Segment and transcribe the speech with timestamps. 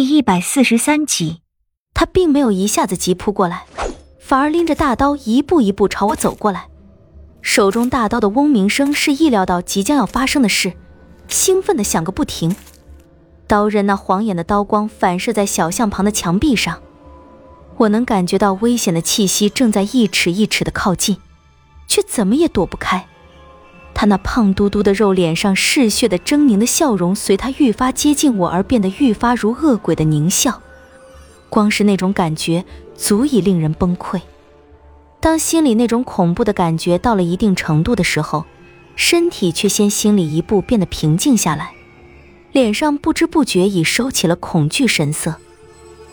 [0.00, 1.40] 第一百四十三集，
[1.92, 3.64] 他并没有一下子急扑过来，
[4.20, 6.68] 反而拎着大刀一步一步朝我走过来。
[7.42, 10.74] 手中大刀的嗡鸣声是意料到即将要发生的事，
[11.26, 12.54] 兴奋的响个不停。
[13.48, 16.80] 刀刃那晃眼的刀光反射在小巷旁的墙壁上，
[17.78, 21.16] 我能感觉到危险的气息正在一尺一尺的靠近，
[21.88, 23.08] 却怎么也躲不开。
[24.00, 30.62] 他那胖嘟嘟的肉脸上嗜血的狰狞的笑容，随他愈发接近我而变得愈发如恶鬼的狞笑。
[31.48, 32.64] 光是那种感觉，
[32.94, 34.20] 足以令人崩溃。
[35.18, 38.44] 当心里那种恐怖的感觉到了一定程度的时候，
[38.94, 41.72] 身体却先心里一步变得平静下来，
[42.52, 45.34] 脸上不知不觉已收起了恐惧神色，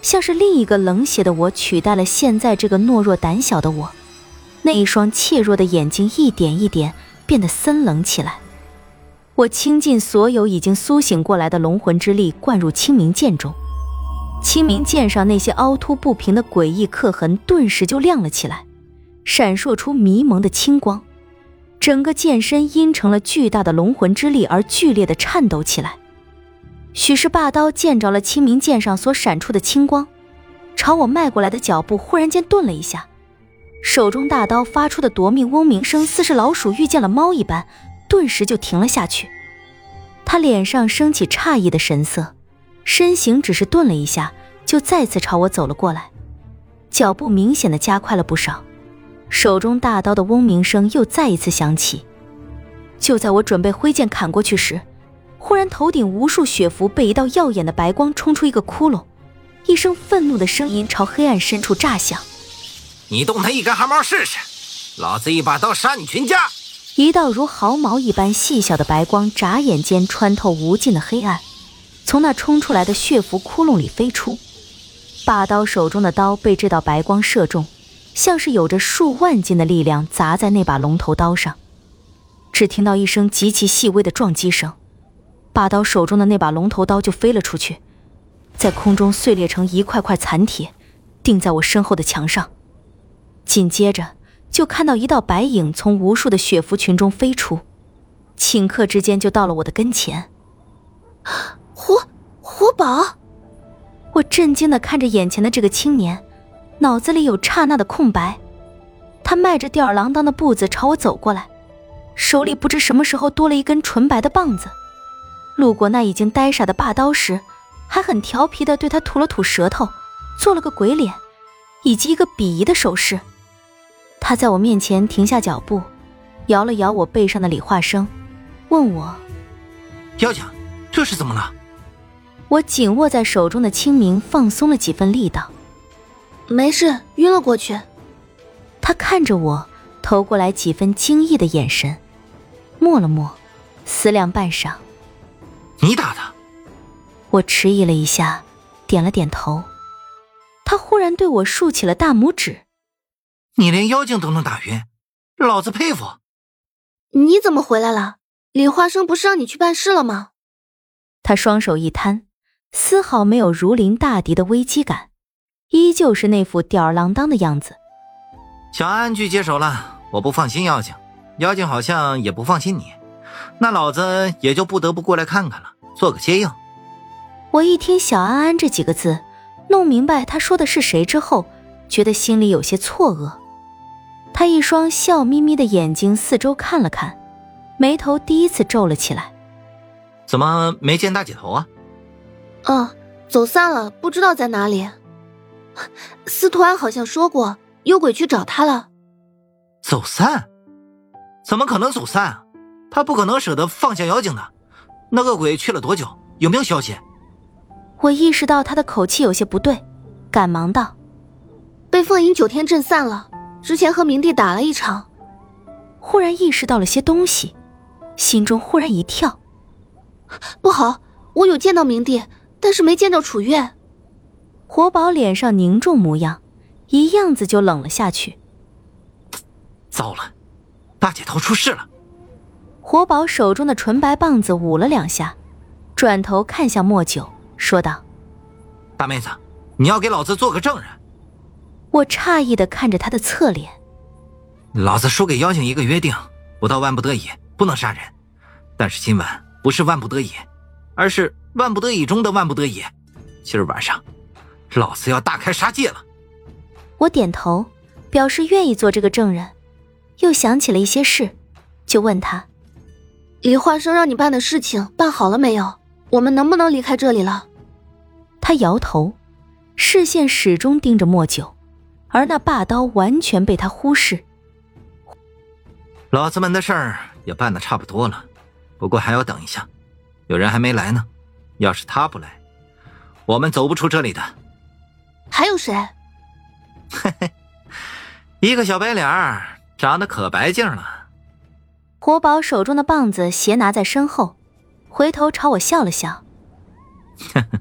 [0.01, 3.91] 像是另一个冷血的我取代了现在这个懦弱胆小的我。
[4.63, 6.95] 那一双怯弱的眼睛一点一点。
[7.25, 8.39] 变得森冷起来。
[9.35, 13.53] 我倾尽所有已经苏醒过来的龙魂之力，灌入清明剑中。
[14.41, 18.63] 清明剑上那些凹凸不平的诡异刻痕，顿时就亮了起来，
[19.25, 21.01] 闪烁出迷蒙的青光。
[21.79, 25.95] 整个剑身因成了巨大的龙魂之力而剧烈的颤抖起来。
[26.93, 30.07] 许是霸刀见着了清明剑上所闪出的青光，
[30.75, 33.07] 朝我迈过来的脚步忽然间顿了一下。
[33.87, 37.67] 手中大刀发出的夺命嗡鸣声，似是老鼠遇见了猫一般，
[38.09, 39.29] 顿时就停了下去。
[40.25, 42.33] 他脸上升起诧异的神色，
[42.83, 44.33] 身形只是顿了一下，
[44.65, 46.09] 就再次朝我走了过来，
[46.89, 48.63] 脚步明显的加快了不少。
[49.29, 52.05] 手中大刀的嗡鸣声又再一次响起。
[52.99, 54.81] 就在我准备挥剑砍过去时，
[55.37, 59.03] 忽然头顶无数血符被一道耀眼的白光冲出一个窟窿，
[59.67, 62.19] 一声愤怒的声音朝黑暗深处炸响。
[63.09, 64.39] 你动他一根汗毛试试，
[64.99, 66.49] 老子一把刀杀你全家！
[66.95, 71.39] 一道如毫毛一般细小的白光，眨眼间穿透无尽的黑暗，
[72.03, 74.39] 从那冲出来的血符窟窿里飞出。
[75.23, 77.67] 霸刀手中的刀被这道白光射中，
[78.15, 81.53] 像是有着数万斤的力量砸在那把龙头刀上。
[82.51, 84.73] 只听到一声极其细微的撞击声，
[85.53, 87.77] 霸刀手中的那把龙头刀就飞了出去，
[88.57, 90.73] 在空中碎裂成一块块残铁，
[91.21, 92.49] 钉在我身后的墙上。
[93.45, 94.13] 紧接着，
[94.51, 97.59] 就看到一道白影从无数的雪服群中飞出，
[98.37, 100.29] 顷刻之间就到了我的跟前。
[101.73, 102.01] 活
[102.41, 103.03] 活宝！
[104.13, 106.23] 我震惊的看着眼前的这个青年，
[106.79, 108.37] 脑子里有刹那的空白。
[109.23, 111.47] 他迈着吊儿郎当的步子朝我走过来，
[112.15, 114.67] 手里不知什么时候多了一根纯白的棒子。
[115.57, 117.39] 路过那已经呆傻的霸刀时，
[117.87, 119.87] 还很调皮的对他吐了吐舌头，
[120.39, 121.13] 做了个鬼脸，
[121.83, 123.19] 以及一个鄙夷的手势。
[124.27, 125.79] 他在我面前停下脚步，
[126.47, 128.07] 摇了摇我背上的李化生，
[128.69, 129.15] 问我
[130.17, 130.43] ：“妖精，
[130.91, 131.53] 这是怎么了？”
[132.49, 135.51] 我紧握在手中的清明放松了几分力道
[136.49, 137.79] ：“没事，晕了过去。”
[138.81, 139.67] 他看着我，
[140.01, 141.95] 投过来几分惊异的眼神，
[142.79, 143.31] 默了默，
[143.85, 144.73] 思量半晌
[145.81, 146.19] ：“你打的？”
[147.29, 148.41] 我迟疑了一下，
[148.87, 149.61] 点了点头。
[150.65, 152.64] 他忽然对我竖起了大拇指。
[153.57, 154.83] 你连妖精都能打晕，
[155.37, 156.05] 老子佩服。
[157.11, 158.17] 你怎么回来了？
[158.51, 160.31] 李花生不是让你去办事了吗？
[161.23, 162.25] 他双手一摊，
[162.73, 165.09] 丝毫没有如临大敌的危机感，
[165.69, 167.77] 依旧是那副吊儿郎当的样子。
[168.73, 170.93] 小安安去接手了，我不放心妖精，
[171.37, 172.91] 妖精好像也不放心你，
[173.59, 176.51] 那老子也就不得不过来看看了，做个接应。
[177.51, 179.21] 我一听“小安安”这几个字，
[179.69, 181.45] 弄明白他说的是谁之后，
[181.87, 183.44] 觉得心里有些错愕。
[184.45, 187.17] 他一双笑眯眯的眼睛四周看了看，
[187.79, 189.33] 眉头第一次皱了起来。
[190.27, 191.67] 怎么没见大姐头啊？
[192.65, 192.91] 哦，
[193.27, 194.87] 走散了，不知道在哪里。
[196.27, 198.89] 司徒安好像说过，幽鬼去找他了。
[199.81, 200.47] 走散？
[201.43, 202.43] 怎么可能走散啊？
[202.91, 204.43] 他不可能舍得放下妖精的。
[205.09, 206.05] 那恶鬼去了多久？
[206.37, 206.95] 有没有消息？
[207.99, 209.83] 我意识到他的口气有些不对，
[210.29, 210.95] 赶忙道
[211.89, 213.29] ：“被凤吟九天震散了。”
[213.65, 215.09] 之前和明帝打了一场，
[215.99, 217.55] 忽然意识到了些东西，
[218.15, 219.39] 心中忽然一跳，
[220.61, 221.01] 不好！
[221.33, 222.21] 我有见到明帝，
[222.59, 223.71] 但是没见到楚月。
[224.67, 226.43] 活宝脸上凝重模样，
[226.89, 228.37] 一样子就冷了下去。
[229.89, 230.33] 糟了，
[230.99, 231.89] 大姐头出事了！
[232.81, 235.35] 活宝手中的纯白棒子舞了两下，
[235.95, 237.27] 转头看向莫九，
[237.57, 238.03] 说道
[238.95, 239.27] ：“大妹子，
[239.77, 240.85] 你要给老子做个证人。”
[241.95, 243.71] 我诧异的看着他的侧脸，
[244.73, 246.13] 老子输给妖精一个约定，
[246.59, 248.01] 不到万不得已不能杀人，
[248.75, 250.31] 但是今晚不是万不得已，
[250.93, 252.83] 而是万不得已中的万不得已。
[253.45, 254.03] 今儿晚上，
[254.73, 256.03] 老子要大开杀戒了。
[256.97, 257.65] 我点头，
[258.09, 259.51] 表示愿意做这个证人，
[260.19, 261.29] 又想起了一些事，
[261.85, 262.45] 就问他
[263.39, 265.75] ：“李化生让你办的事情办好了没有？
[266.09, 267.47] 我们能不能离开这里了？”
[268.41, 269.13] 他摇头，
[269.77, 271.54] 视线始终盯着莫九，
[272.15, 274.23] 而那霸刀完全被他忽视。
[276.11, 278.23] 老子们的事儿也办的差不多了，
[278.77, 279.67] 不过还要等一下，
[280.27, 281.03] 有人还没来呢。
[281.57, 282.39] 要是他不来，
[283.25, 284.21] 我们走不出这里的。
[285.29, 285.75] 还有谁？
[286.89, 287.31] 嘿嘿，
[288.39, 291.07] 一个小白脸儿，长得可白净了。
[291.99, 294.37] 活宝手中的棒子斜拿在身后，
[294.87, 296.23] 回头朝我笑了笑。
[297.33, 297.59] 呵呵，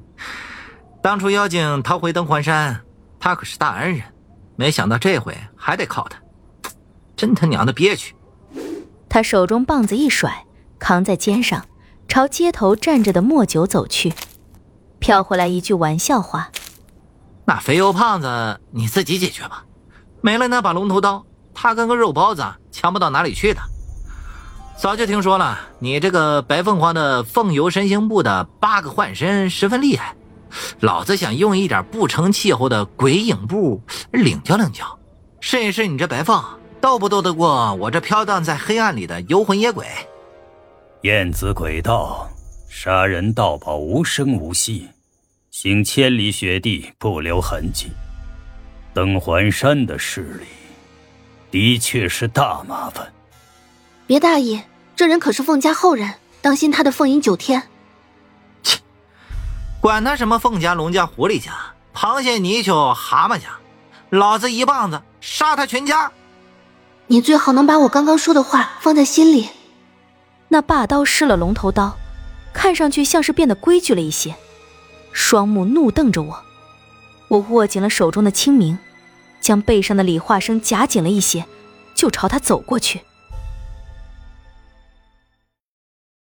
[1.03, 2.81] 当初妖精逃回登环山，
[3.19, 4.05] 他可是大恩人，
[4.57, 6.19] 没想到这回还得靠他，
[7.17, 8.15] 真他娘的憋屈。
[9.09, 10.45] 他手中棒子一甩，
[10.79, 11.67] 扛在肩上，
[12.09, 14.13] 朝街头站着的莫九走去，
[14.99, 16.51] 飘回来一句玩笑话。
[17.45, 19.65] 那肥油胖子你自己解决吧，
[20.21, 23.61] 没了那把龙头刀，他跟个肉包子强不到哪里去的。
[24.77, 30.17] 早就听说了，你这个白凤凰的凤游神行部的八个幻身十分厉害，
[30.81, 33.81] 老子想用一点不成气候的鬼影步
[34.13, 34.99] 领教领教，
[35.41, 36.43] 试一试你这白凤
[36.81, 39.87] 斗不斗得过我这飘荡在黑暗里的游魂野鬼。
[41.03, 42.29] 燕子鬼道，
[42.69, 44.89] 杀人盗宝无声无息。
[45.51, 47.87] 行千里雪地不留痕迹，
[48.93, 50.47] 登环山的势力
[51.51, 53.07] 的确是大麻烦。
[54.05, 54.61] 别大意，
[54.97, 56.13] 这人可是凤家后人，
[56.43, 57.63] 当心他的凤吟九天。
[59.85, 61.53] 切，管他什么凤家、龙家、狐狸家、
[61.95, 63.49] 螃蟹、泥鳅、蛤蟆家，
[64.09, 66.11] 老子一棒子杀他全家。
[67.07, 69.51] 你最好能把我刚刚说的话放在心里。
[70.49, 71.99] 那霸刀失了龙头刀，
[72.55, 74.35] 看上去像是变得规矩了一些。
[75.13, 76.43] 双目怒瞪着我，
[77.29, 78.79] 我握紧了手中的清明，
[79.39, 81.45] 将背上的李化生夹紧了一些，
[81.95, 83.03] 就朝他走过去。